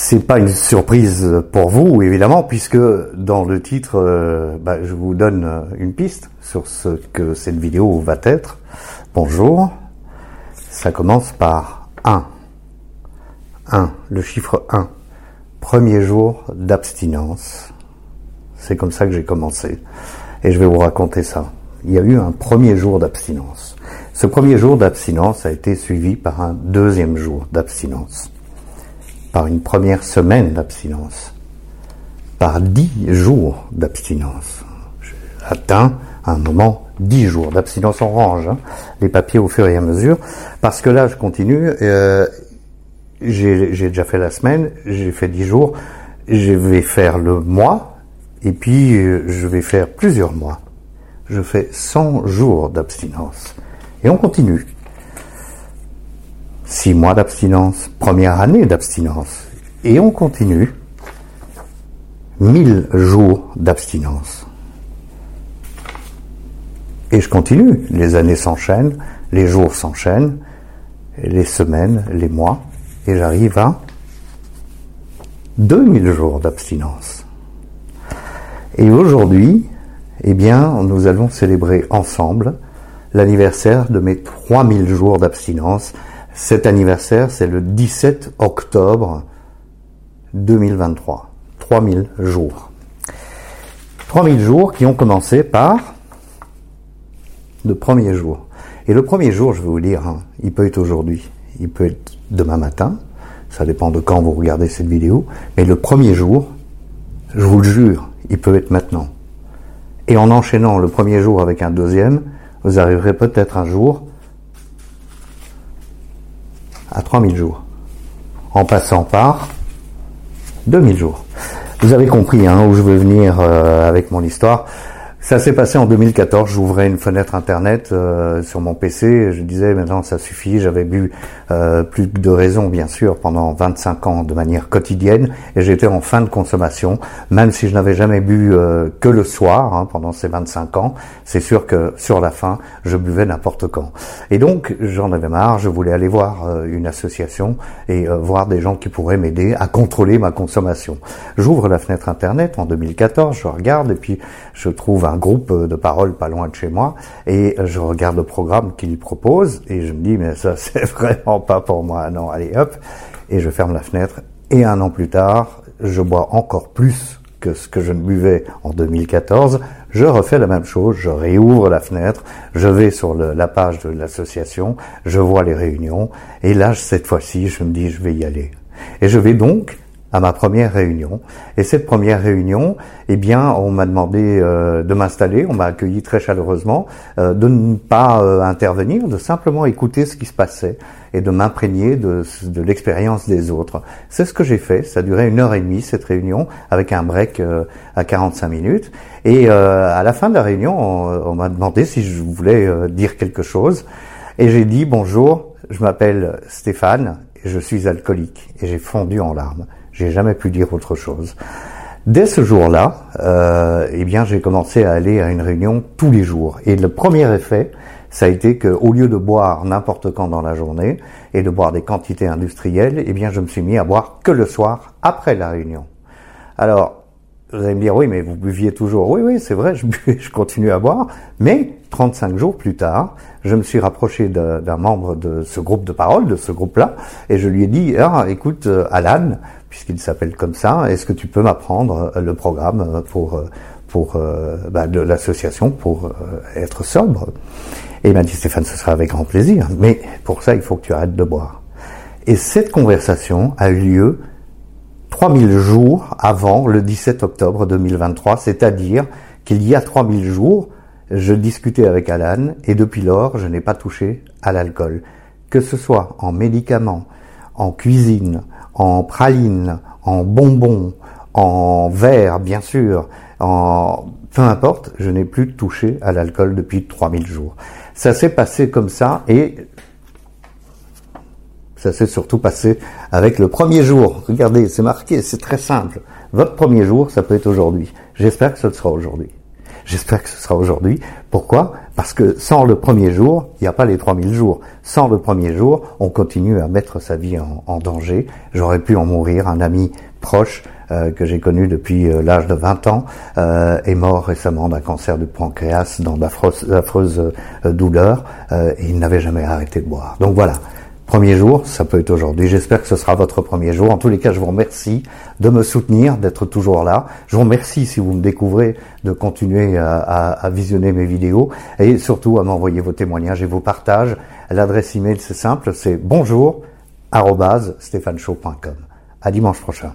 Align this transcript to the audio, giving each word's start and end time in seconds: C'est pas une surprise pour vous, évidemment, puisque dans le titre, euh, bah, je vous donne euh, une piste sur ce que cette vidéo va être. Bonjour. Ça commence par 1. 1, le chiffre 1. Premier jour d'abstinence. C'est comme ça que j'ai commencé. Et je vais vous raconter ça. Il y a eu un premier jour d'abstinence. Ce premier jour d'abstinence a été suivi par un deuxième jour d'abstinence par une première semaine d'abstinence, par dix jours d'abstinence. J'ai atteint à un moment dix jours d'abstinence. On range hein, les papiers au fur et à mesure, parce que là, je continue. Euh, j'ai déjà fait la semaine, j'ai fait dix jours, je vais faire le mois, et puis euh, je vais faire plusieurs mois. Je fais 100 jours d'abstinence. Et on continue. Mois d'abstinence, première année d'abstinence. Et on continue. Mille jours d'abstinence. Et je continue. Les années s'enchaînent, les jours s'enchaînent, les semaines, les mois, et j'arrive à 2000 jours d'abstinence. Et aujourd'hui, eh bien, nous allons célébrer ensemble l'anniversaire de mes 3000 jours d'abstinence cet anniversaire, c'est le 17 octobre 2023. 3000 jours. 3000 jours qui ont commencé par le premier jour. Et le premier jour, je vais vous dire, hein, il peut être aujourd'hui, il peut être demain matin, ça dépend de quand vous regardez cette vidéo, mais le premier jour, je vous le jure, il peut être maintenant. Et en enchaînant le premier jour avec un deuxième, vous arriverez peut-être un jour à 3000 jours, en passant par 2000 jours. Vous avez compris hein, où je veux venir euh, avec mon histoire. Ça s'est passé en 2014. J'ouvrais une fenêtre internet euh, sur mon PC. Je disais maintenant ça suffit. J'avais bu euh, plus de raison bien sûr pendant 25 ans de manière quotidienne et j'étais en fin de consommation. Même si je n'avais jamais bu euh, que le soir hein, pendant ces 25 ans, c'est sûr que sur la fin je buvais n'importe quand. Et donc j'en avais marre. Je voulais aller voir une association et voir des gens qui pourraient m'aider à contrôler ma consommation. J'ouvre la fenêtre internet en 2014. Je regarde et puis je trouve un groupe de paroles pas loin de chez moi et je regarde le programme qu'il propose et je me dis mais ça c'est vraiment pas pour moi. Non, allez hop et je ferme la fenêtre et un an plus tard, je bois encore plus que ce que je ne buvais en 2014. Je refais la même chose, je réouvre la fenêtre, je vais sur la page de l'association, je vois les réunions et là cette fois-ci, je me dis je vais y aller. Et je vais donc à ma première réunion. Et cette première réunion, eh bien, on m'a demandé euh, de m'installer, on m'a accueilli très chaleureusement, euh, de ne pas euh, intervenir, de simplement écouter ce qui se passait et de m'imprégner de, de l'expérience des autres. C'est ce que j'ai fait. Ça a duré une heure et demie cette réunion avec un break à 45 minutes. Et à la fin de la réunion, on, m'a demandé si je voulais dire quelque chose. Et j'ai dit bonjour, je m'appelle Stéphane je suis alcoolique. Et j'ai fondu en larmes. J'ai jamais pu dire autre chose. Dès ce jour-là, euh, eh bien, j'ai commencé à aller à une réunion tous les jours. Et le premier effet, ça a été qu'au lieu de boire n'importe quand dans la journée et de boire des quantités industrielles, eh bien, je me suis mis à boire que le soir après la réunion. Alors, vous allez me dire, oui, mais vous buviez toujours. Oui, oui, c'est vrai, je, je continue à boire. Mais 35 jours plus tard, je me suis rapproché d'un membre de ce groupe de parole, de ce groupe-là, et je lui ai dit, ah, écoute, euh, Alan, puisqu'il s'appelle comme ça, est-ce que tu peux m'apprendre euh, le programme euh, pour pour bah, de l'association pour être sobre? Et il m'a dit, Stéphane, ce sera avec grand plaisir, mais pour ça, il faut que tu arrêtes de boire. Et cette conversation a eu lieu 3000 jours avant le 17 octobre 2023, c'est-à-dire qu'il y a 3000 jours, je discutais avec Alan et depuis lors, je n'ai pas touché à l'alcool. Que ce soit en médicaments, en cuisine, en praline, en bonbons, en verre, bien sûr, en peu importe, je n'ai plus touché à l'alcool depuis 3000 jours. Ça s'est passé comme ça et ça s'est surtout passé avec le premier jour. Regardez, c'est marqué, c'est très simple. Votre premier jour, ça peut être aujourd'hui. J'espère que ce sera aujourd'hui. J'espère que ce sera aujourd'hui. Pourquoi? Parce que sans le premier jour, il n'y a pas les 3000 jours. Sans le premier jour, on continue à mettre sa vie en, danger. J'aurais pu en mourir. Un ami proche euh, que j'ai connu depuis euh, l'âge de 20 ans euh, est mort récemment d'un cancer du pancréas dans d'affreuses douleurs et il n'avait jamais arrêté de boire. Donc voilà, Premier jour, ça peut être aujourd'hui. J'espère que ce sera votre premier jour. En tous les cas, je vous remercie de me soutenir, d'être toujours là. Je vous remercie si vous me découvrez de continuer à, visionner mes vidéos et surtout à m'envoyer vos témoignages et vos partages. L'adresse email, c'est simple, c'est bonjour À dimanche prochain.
C'est 0.00 0.20
pas 0.20 0.38
une 0.38 0.48
surprise 0.48 1.42
pour 1.50 1.70
vous, 1.70 2.02
évidemment, 2.02 2.44
puisque 2.44 2.78
dans 3.14 3.44
le 3.44 3.60
titre, 3.60 3.96
euh, 3.96 4.56
bah, 4.56 4.78
je 4.82 4.94
vous 4.94 5.14
donne 5.14 5.44
euh, 5.44 5.62
une 5.76 5.92
piste 5.92 6.30
sur 6.40 6.68
ce 6.68 6.90
que 7.12 7.34
cette 7.34 7.58
vidéo 7.58 7.98
va 7.98 8.16
être. 8.22 8.58
Bonjour. 9.12 9.72
Ça 10.70 10.92
commence 10.92 11.32
par 11.32 11.90
1. 12.04 12.24
1, 13.72 13.90
le 14.08 14.22
chiffre 14.22 14.64
1. 14.70 14.88
Premier 15.60 16.00
jour 16.00 16.44
d'abstinence. 16.54 17.74
C'est 18.56 18.76
comme 18.76 18.92
ça 18.92 19.04
que 19.04 19.12
j'ai 19.12 19.24
commencé. 19.24 19.80
Et 20.44 20.52
je 20.52 20.60
vais 20.60 20.66
vous 20.66 20.78
raconter 20.78 21.24
ça. 21.24 21.52
Il 21.84 21.90
y 21.90 21.98
a 21.98 22.02
eu 22.02 22.16
un 22.16 22.30
premier 22.30 22.76
jour 22.76 23.00
d'abstinence. 23.00 23.74
Ce 24.14 24.28
premier 24.28 24.58
jour 24.58 24.76
d'abstinence 24.76 25.44
a 25.44 25.50
été 25.50 25.74
suivi 25.74 26.14
par 26.14 26.40
un 26.40 26.54
deuxième 26.54 27.16
jour 27.16 27.48
d'abstinence 27.50 28.30
par 29.32 29.46
une 29.46 29.60
première 29.60 30.02
semaine 30.02 30.52
d'abstinence, 30.52 31.32
par 32.38 32.60
dix 32.60 32.90
jours 33.08 33.66
d'abstinence. 33.72 34.64
J'ai 35.02 35.14
atteint 35.46 35.98
à 36.24 36.32
un 36.32 36.38
moment 36.38 36.86
dix 37.00 37.26
jours 37.26 37.50
d'abstinence. 37.50 38.00
On 38.02 38.08
range 38.08 38.48
hein, 38.48 38.58
les 39.00 39.08
papiers 39.08 39.38
au 39.38 39.48
fur 39.48 39.66
et 39.68 39.76
à 39.76 39.80
mesure, 39.80 40.18
parce 40.60 40.80
que 40.80 40.90
là, 40.90 41.08
je 41.08 41.16
continue. 41.16 41.70
Euh, 41.82 42.26
j'ai 43.20 43.88
déjà 43.88 44.04
fait 44.04 44.18
la 44.18 44.30
semaine, 44.30 44.70
j'ai 44.86 45.10
fait 45.10 45.28
dix 45.28 45.44
jours, 45.44 45.72
je 46.28 46.52
vais 46.52 46.82
faire 46.82 47.18
le 47.18 47.40
mois, 47.40 47.98
et 48.42 48.52
puis 48.52 48.96
euh, 48.96 49.24
je 49.26 49.46
vais 49.46 49.62
faire 49.62 49.88
plusieurs 49.88 50.32
mois. 50.32 50.60
Je 51.28 51.42
fais 51.42 51.68
100 51.72 52.26
jours 52.26 52.70
d'abstinence. 52.70 53.54
Et 54.04 54.08
on 54.08 54.16
continue. 54.16 54.66
Mois 56.94 57.14
d'abstinence, 57.14 57.90
première 57.98 58.40
année 58.40 58.66
d'abstinence. 58.66 59.46
Et 59.84 60.00
on 60.00 60.10
continue. 60.10 60.74
Mille 62.40 62.88
jours 62.92 63.50
d'abstinence. 63.56 64.46
Et 67.10 67.20
je 67.20 67.28
continue. 67.28 67.86
Les 67.90 68.14
années 68.14 68.36
s'enchaînent, 68.36 68.96
les 69.32 69.46
jours 69.48 69.74
s'enchaînent, 69.74 70.38
les 71.22 71.44
semaines, 71.44 72.04
les 72.12 72.28
mois, 72.28 72.62
et 73.06 73.16
j'arrive 73.16 73.58
à 73.58 73.80
2000 75.58 76.12
jours 76.12 76.38
d'abstinence. 76.38 77.24
Et 78.76 78.90
aujourd'hui, 78.90 79.66
eh 80.22 80.34
bien, 80.34 80.82
nous 80.82 81.06
allons 81.06 81.28
célébrer 81.28 81.84
ensemble 81.90 82.54
l'anniversaire 83.14 83.90
de 83.90 83.98
mes 83.98 84.18
3000 84.18 84.88
jours 84.88 85.18
d'abstinence 85.18 85.92
cet 86.38 86.66
anniversaire, 86.66 87.32
c'est 87.32 87.48
le 87.48 87.60
17 87.60 88.34
octobre 88.38 89.24
2023. 90.34 91.32
3000 91.58 92.06
jours. 92.20 92.70
3000 94.06 94.38
jours 94.38 94.72
qui 94.72 94.86
ont 94.86 94.94
commencé 94.94 95.42
par 95.42 95.94
le 97.64 97.74
premier 97.74 98.14
jour. 98.14 98.46
Et 98.86 98.94
le 98.94 99.04
premier 99.04 99.32
jour, 99.32 99.52
je 99.52 99.62
vais 99.62 99.66
vous 99.66 99.80
dire, 99.80 100.06
hein, 100.06 100.20
il 100.40 100.52
peut 100.52 100.64
être 100.64 100.78
aujourd'hui, 100.78 101.28
il 101.58 101.68
peut 101.68 101.86
être 101.86 102.16
demain 102.30 102.56
matin, 102.56 102.98
ça 103.50 103.66
dépend 103.66 103.90
de 103.90 103.98
quand 103.98 104.22
vous 104.22 104.30
regardez 104.30 104.68
cette 104.68 104.86
vidéo, 104.86 105.26
mais 105.56 105.64
le 105.64 105.74
premier 105.74 106.14
jour, 106.14 106.46
je 107.34 107.44
vous 107.44 107.58
le 107.58 107.68
jure, 107.68 108.10
il 108.30 108.38
peut 108.38 108.54
être 108.54 108.70
maintenant. 108.70 109.08
Et 110.06 110.16
en 110.16 110.30
enchaînant 110.30 110.78
le 110.78 110.86
premier 110.86 111.20
jour 111.20 111.42
avec 111.42 111.62
un 111.62 111.72
deuxième, 111.72 112.22
vous 112.62 112.78
arriverez 112.78 113.14
peut-être 113.14 113.56
un 113.56 113.64
jour 113.64 114.04
à 116.98 117.02
3000 117.02 117.36
jours, 117.36 117.62
en 118.52 118.64
passant 118.64 119.04
par 119.04 119.48
2000 120.66 120.96
jours. 120.96 121.24
Vous 121.80 121.92
avez 121.92 122.08
compris 122.08 122.44
hein, 122.48 122.66
où 122.66 122.74
je 122.74 122.82
veux 122.82 122.96
venir 122.96 123.38
euh, 123.38 123.88
avec 123.88 124.10
mon 124.10 124.20
histoire. 124.22 124.66
Ça 125.20 125.40
s'est 125.40 125.52
passé 125.52 125.78
en 125.78 125.86
2014. 125.86 126.48
J'ouvrais 126.48 126.86
une 126.86 126.96
fenêtre 126.96 127.34
internet 127.34 127.90
euh, 127.90 128.40
sur 128.44 128.60
mon 128.60 128.74
PC. 128.74 129.32
Je 129.32 129.42
disais 129.42 129.74
maintenant 129.74 130.04
ça 130.04 130.16
suffit. 130.16 130.60
J'avais 130.60 130.84
bu 130.84 131.10
euh, 131.50 131.82
plus 131.82 132.06
de 132.06 132.30
raison 132.30 132.68
bien 132.68 132.86
sûr 132.86 133.16
pendant 133.18 133.52
25 133.52 134.06
ans 134.06 134.22
de 134.22 134.32
manière 134.32 134.68
quotidienne 134.68 135.34
et 135.56 135.62
j'étais 135.62 135.88
en 135.88 136.00
fin 136.00 136.20
de 136.20 136.28
consommation. 136.28 137.00
Même 137.30 137.50
si 137.50 137.68
je 137.68 137.74
n'avais 137.74 137.94
jamais 137.94 138.20
bu 138.20 138.54
euh, 138.54 138.90
que 139.00 139.08
le 139.08 139.24
soir 139.24 139.74
hein, 139.74 139.88
pendant 139.90 140.12
ces 140.12 140.28
25 140.28 140.76
ans, 140.76 140.94
c'est 141.24 141.40
sûr 141.40 141.66
que 141.66 141.94
sur 141.96 142.20
la 142.20 142.30
fin 142.30 142.58
je 142.84 142.96
buvais 142.96 143.26
n'importe 143.26 143.66
quand. 143.66 143.92
Et 144.30 144.38
donc 144.38 144.76
j'en 144.80 145.10
avais 145.10 145.28
marre. 145.28 145.58
Je 145.58 145.68
voulais 145.68 145.92
aller 145.92 146.08
voir 146.08 146.64
une 146.64 146.86
association 146.86 147.56
et 147.88 148.06
voir 148.06 148.46
des 148.46 148.60
gens 148.60 148.76
qui 148.76 148.88
pourraient 148.88 149.16
m'aider 149.16 149.56
à 149.58 149.66
contrôler 149.66 150.16
ma 150.18 150.30
consommation. 150.30 150.96
J'ouvre 151.36 151.68
la 151.68 151.80
fenêtre 151.80 152.08
internet 152.08 152.54
en 152.58 152.66
2014. 152.66 153.36
Je 153.36 153.48
regarde 153.48 153.90
et 153.90 153.96
puis 153.96 154.20
je 154.54 154.68
trouve 154.68 155.07
un 155.08 155.16
groupe 155.16 155.52
de 155.52 155.76
paroles 155.76 156.14
pas 156.14 156.28
loin 156.28 156.48
de 156.48 156.54
chez 156.54 156.68
moi 156.68 156.94
et 157.26 157.56
je 157.64 157.78
regarde 157.80 158.16
le 158.16 158.24
programme 158.24 158.74
qu'il 158.76 158.98
propose 158.98 159.62
et 159.68 159.82
je 159.82 159.92
me 159.92 160.02
dis 160.02 160.16
mais 160.16 160.34
ça 160.34 160.54
c'est 160.56 160.84
vraiment 160.84 161.40
pas 161.40 161.60
pour 161.60 161.82
moi. 161.82 162.10
Non, 162.10 162.30
allez 162.30 162.52
hop 162.56 162.76
et 163.30 163.40
je 163.40 163.50
ferme 163.50 163.72
la 163.72 163.80
fenêtre 163.80 164.20
et 164.50 164.64
un 164.64 164.80
an 164.80 164.90
plus 164.90 165.08
tard, 165.08 165.62
je 165.80 166.02
bois 166.02 166.28
encore 166.34 166.70
plus 166.70 167.20
que 167.40 167.54
ce 167.54 167.68
que 167.68 167.80
je 167.80 167.92
ne 167.92 168.00
buvais 168.00 168.44
en 168.64 168.70
2014. 168.70 169.60
Je 169.90 170.04
refais 170.04 170.38
la 170.38 170.46
même 170.46 170.64
chose, 170.64 170.96
je 170.96 171.08
réouvre 171.08 171.70
la 171.70 171.80
fenêtre, 171.80 172.24
je 172.54 172.68
vais 172.68 172.90
sur 172.90 173.14
la 173.14 173.48
page 173.48 173.78
de 173.80 173.90
l'association, 173.90 174.76
je 175.06 175.20
vois 175.20 175.44
les 175.44 175.54
réunions 175.54 176.10
et 176.42 176.54
là 176.54 176.74
cette 176.74 177.06
fois-ci, 177.06 177.48
je 177.48 177.64
me 177.64 177.70
dis 177.70 177.90
je 177.90 178.02
vais 178.02 178.14
y 178.14 178.24
aller. 178.24 178.50
Et 179.00 179.08
je 179.08 179.18
vais 179.18 179.34
donc 179.34 179.78
à 180.12 180.20
ma 180.20 180.32
première 180.32 180.72
réunion. 180.72 181.20
Et 181.56 181.62
cette 181.62 181.86
première 181.86 182.22
réunion, 182.22 182.76
eh 183.08 183.16
bien, 183.16 183.52
on 183.52 183.70
m'a 183.70 183.86
demandé 183.86 184.40
euh, 184.40 184.82
de 184.82 184.94
m'installer, 184.94 185.46
on 185.46 185.54
m'a 185.54 185.66
accueilli 185.66 186.02
très 186.02 186.20
chaleureusement, 186.20 186.86
euh, 187.18 187.34
de 187.34 187.48
ne 187.48 187.76
pas 187.76 188.22
euh, 188.22 188.40
intervenir, 188.40 189.06
de 189.06 189.18
simplement 189.18 189.66
écouter 189.66 190.06
ce 190.06 190.16
qui 190.16 190.26
se 190.26 190.32
passait 190.32 190.78
et 191.12 191.20
de 191.20 191.30
m'imprégner 191.30 191.96
de, 191.96 192.22
de 192.44 192.62
l'expérience 192.62 193.28
des 193.28 193.50
autres. 193.50 193.82
C'est 194.08 194.24
ce 194.24 194.32
que 194.32 194.44
j'ai 194.44 194.58
fait. 194.58 194.82
Ça 194.82 195.00
a 195.00 195.02
duré 195.02 195.28
une 195.28 195.40
heure 195.40 195.54
et 195.54 195.60
demie 195.60 195.82
cette 195.82 196.04
réunion 196.04 196.48
avec 196.70 196.92
un 196.92 197.02
break 197.02 197.40
à 197.96 198.04
45 198.04 198.48
minutes. 198.48 198.92
Et 199.24 199.48
à 199.48 200.02
la 200.02 200.12
fin 200.12 200.28
de 200.28 200.34
la 200.34 200.42
réunion, 200.42 200.78
on, 200.78 201.34
m'a 201.34 201.48
demandé 201.48 201.86
si 201.86 202.02
je 202.02 202.22
voulais 202.22 202.68
dire 202.90 203.16
quelque 203.16 203.42
chose. 203.42 203.86
Et 204.36 204.50
j'ai 204.50 204.66
dit 204.66 204.84
bonjour, 204.84 205.54
je 205.70 205.82
m'appelle 205.82 206.40
Stéphane 206.46 207.16
je 207.44 207.58
suis 207.58 207.88
alcoolique. 207.88 208.48
Et 208.60 208.66
j'ai 208.66 208.78
fondu 208.78 209.20
en 209.20 209.34
larmes. 209.34 209.66
J'ai 209.98 210.12
jamais 210.12 210.34
pu 210.34 210.50
dire 210.50 210.72
autre 210.72 210.94
chose. 210.94 211.34
Dès 212.06 212.26
ce 212.26 212.44
jour-là, 212.44 213.00
euh, 213.18 213.88
eh 213.90 214.04
bien, 214.04 214.24
j'ai 214.24 214.40
commencé 214.40 214.84
à 214.84 214.92
aller 214.92 215.20
à 215.20 215.28
une 215.32 215.42
réunion 215.42 215.82
tous 215.96 216.12
les 216.12 216.22
jours. 216.22 216.60
Et 216.66 216.76
le 216.76 216.88
premier 216.88 217.28
effet, 217.34 217.72
ça 218.08 218.26
a 218.26 218.28
été 218.28 218.58
qu'au 218.58 218.92
lieu 218.92 219.08
de 219.08 219.16
boire 219.16 219.64
n'importe 219.64 220.12
quand 220.12 220.28
dans 220.28 220.40
la 220.40 220.54
journée 220.54 220.98
et 221.34 221.42
de 221.42 221.50
boire 221.50 221.72
des 221.72 221.82
quantités 221.82 222.28
industrielles, 222.28 223.02
eh 223.04 223.12
bien, 223.12 223.32
je 223.32 223.40
me 223.40 223.48
suis 223.48 223.60
mis 223.60 223.76
à 223.76 223.82
boire 223.82 224.20
que 224.22 224.30
le 224.30 224.46
soir 224.46 224.94
après 225.02 225.34
la 225.34 225.50
réunion. 225.50 225.84
Alors, 226.58 227.02
vous 227.52 227.64
allez 227.64 227.74
me 227.74 227.80
dire, 227.80 227.96
oui, 227.96 228.06
mais 228.06 228.22
vous 228.22 228.36
buviez 228.36 228.72
toujours. 228.72 229.10
Oui, 229.10 229.20
oui, 229.20 229.40
c'est 229.40 229.54
vrai, 229.54 229.74
je, 229.74 229.84
je 230.16 230.30
continue 230.30 230.70
à 230.70 230.78
boire. 230.78 231.08
Mais 231.40 231.72
35 231.90 232.36
jours 232.36 232.56
plus 232.56 232.76
tard, 232.76 233.16
je 233.44 233.56
me 233.56 233.62
suis 233.62 233.78
rapproché 233.80 234.28
d'un 234.28 234.76
membre 234.76 235.14
de 235.14 235.42
ce 235.42 235.60
groupe 235.60 235.84
de 235.84 235.92
parole, 235.92 236.26
de 236.26 236.36
ce 236.36 236.52
groupe-là, 236.52 236.96
et 237.28 237.38
je 237.38 237.48
lui 237.48 237.64
ai 237.64 237.66
dit, 237.66 237.96
ah, 237.98 238.26
écoute, 238.28 238.66
euh, 238.66 238.86
Alan, 238.90 239.38
puisqu'il 239.68 239.98
s'appelle 239.98 240.34
comme 240.36 240.54
ça, 240.54 240.90
est-ce 240.90 241.06
que 241.06 241.12
tu 241.12 241.26
peux 241.26 241.42
m'apprendre 241.42 242.12
euh, 242.16 242.20
le 242.20 242.34
programme 242.34 242.80
euh, 242.80 243.00
pour 243.02 243.42
pour 243.86 244.20
bah, 244.70 244.86
de 244.86 245.00
l'association 245.00 245.70
pour 245.70 246.12
être 246.54 246.84
sobre? 246.84 247.28
Et 248.04 248.08
il 248.08 248.14
m'a 248.14 248.22
dit, 248.22 248.34
Stéphane, 248.34 248.66
ce 248.66 248.76
sera 248.76 248.92
avec 248.92 249.08
grand 249.08 249.24
plaisir, 249.24 249.66
mais 249.78 250.02
pour 250.24 250.42
ça, 250.42 250.54
il 250.54 250.60
faut 250.60 250.76
que 250.76 250.82
tu 250.84 250.92
arrêtes 250.92 251.16
de 251.16 251.24
boire. 251.24 251.62
Et 252.26 252.36
cette 252.36 252.70
conversation 252.70 253.54
a 253.56 253.70
eu 253.70 253.80
lieu 253.80 254.18
3000 255.10 255.50
jours 255.58 256.14
avant 256.18 256.66
le 256.66 256.82
17 256.82 257.22
octobre 257.22 257.66
2023, 257.66 258.36
c'est-à-dire 258.36 259.06
qu'il 259.44 259.66
y 259.66 259.74
a 259.74 259.80
3000 259.80 260.24
jours, 260.24 260.68
je 261.10 261.32
discutais 261.32 261.86
avec 261.86 262.10
Alan 262.10 262.54
et 262.64 262.74
depuis 262.74 263.00
lors, 263.00 263.38
je 263.38 263.46
n'ai 263.46 263.60
pas 263.60 263.74
touché 263.74 264.22
à 264.42 264.52
l'alcool. 264.52 265.02
Que 265.50 265.60
ce 265.60 265.76
soit 265.76 266.16
en 266.18 266.32
médicaments, 266.32 267.06
en 267.58 267.72
cuisine, 267.72 268.42
en 268.72 269.02
praline, 269.02 269.80
en 270.02 270.24
bonbons, 270.24 270.94
en 271.34 271.90
verre, 271.90 272.40
bien 272.40 272.62
sûr, 272.62 273.08
en 273.38 274.06
peu 274.32 274.42
importe, 274.42 274.92
je 274.98 275.10
n'ai 275.10 275.24
plus 275.24 275.54
touché 275.54 275.98
à 276.00 276.12
l'alcool 276.12 276.54
depuis 276.54 276.84
3000 276.84 277.26
jours. 277.26 277.56
Ça 277.94 278.14
s'est 278.14 278.28
passé 278.28 278.70
comme 278.70 278.88
ça 278.88 279.24
et 279.26 279.56
ça 281.76 281.92
s'est 281.92 282.06
surtout 282.06 282.38
passé 282.38 282.78
avec 283.10 283.38
le 283.38 283.48
premier 283.48 283.82
jour. 283.82 284.22
Regardez, 284.28 284.68
c'est 284.68 284.82
marqué, 284.82 285.22
c'est 285.22 285.40
très 285.40 285.58
simple. 285.58 286.02
Votre 286.32 286.54
premier 286.54 286.84
jour, 286.84 287.10
ça 287.10 287.22
peut 287.22 287.34
être 287.34 287.46
aujourd'hui. 287.46 287.92
J'espère 288.14 288.52
que 288.52 288.58
ce 288.58 288.70
sera 288.70 288.90
aujourd'hui. 288.90 289.30
J'espère 289.88 290.22
que 290.22 290.28
ce 290.28 290.36
sera 290.36 290.54
aujourd'hui. 290.54 291.00
Pourquoi? 291.30 291.72
Parce 291.96 292.12
que 292.12 292.38
sans 292.38 292.64
le 292.64 292.76
premier 292.76 293.10
jour, 293.10 293.48
il 293.58 293.64
n'y 293.64 293.68
a 293.68 293.72
pas 293.72 293.86
les 293.86 293.96
3000 293.96 294.34
jours. 294.34 294.60
Sans 294.82 295.08
le 295.08 295.16
premier 295.18 295.56
jour, 295.56 295.82
on 295.98 296.10
continue 296.10 296.60
à 296.60 296.68
mettre 296.68 297.00
sa 297.00 297.16
vie 297.16 297.38
en, 297.38 297.78
danger. 297.78 298.26
J'aurais 298.52 298.80
pu 298.80 298.96
en 298.96 299.06
mourir. 299.06 299.48
Un 299.48 299.62
ami 299.62 299.90
proche 300.20 300.62
euh, 300.90 301.10
que 301.10 301.24
j'ai 301.24 301.40
connu 301.40 301.68
depuis 301.68 302.06
euh, 302.06 302.20
l'âge 302.20 302.46
de 302.46 302.52
20 302.52 302.86
ans 302.86 303.06
euh, 303.38 303.80
est 303.86 303.94
mort 303.94 304.26
récemment 304.26 304.68
d'un 304.68 304.80
cancer 304.80 305.16
du 305.16 305.24
pancréas 305.24 306.00
dans 306.00 306.18
d'affreuses 306.18 307.32
douleurs 307.64 308.24
et 308.50 308.88
il 308.90 308.98
n'avait 308.98 309.20
jamais 309.20 309.44
arrêté 309.44 309.80
de 309.80 309.88
boire. 309.88 310.16
Donc 310.20 310.34
voilà, 310.34 310.52
Premier 311.08 311.36
jour, 311.36 311.66
ça 311.66 311.86
peut 311.86 311.98
être 312.00 312.10
aujourd'hui. 312.10 312.48
J'espère 312.48 312.82
que 312.82 312.86
ce 312.86 312.94
sera 312.94 313.14
votre 313.14 313.40
premier 313.40 313.72
jour. 313.72 313.90
En 313.90 313.96
tous 313.96 314.10
les 314.10 314.18
cas, 314.18 314.32
je 314.32 314.38
vous 314.38 314.44
remercie 314.44 315.04
de 315.40 315.48
me 315.48 315.62
soutenir, 315.62 316.18
d'être 316.18 316.44
toujours 316.44 316.84
là. 316.84 317.06
Je 317.28 317.36
vous 317.36 317.42
remercie 317.42 317.86
si 317.86 317.98
vous 317.98 318.12
me 318.12 318.20
découvrez 318.20 318.76
de 319.04 319.12
continuer 319.12 319.78
à, 319.78 320.50
visionner 320.52 320.92
mes 320.92 321.06
vidéos 321.06 321.48
et 321.78 321.96
surtout 321.96 322.38
à 322.38 322.44
m'envoyer 322.44 322.82
vos 322.82 322.92
témoignages 322.92 323.42
et 323.42 323.46
vos 323.46 323.60
partages. 323.60 324.18
L'adresse 324.50 324.94
email, 324.96 325.18
c'est 325.18 325.32
simple, 325.32 325.72
c'est 325.72 325.96
bonjour 325.96 326.60
À 329.22 329.30
dimanche 329.30 329.60
prochain. 329.62 329.94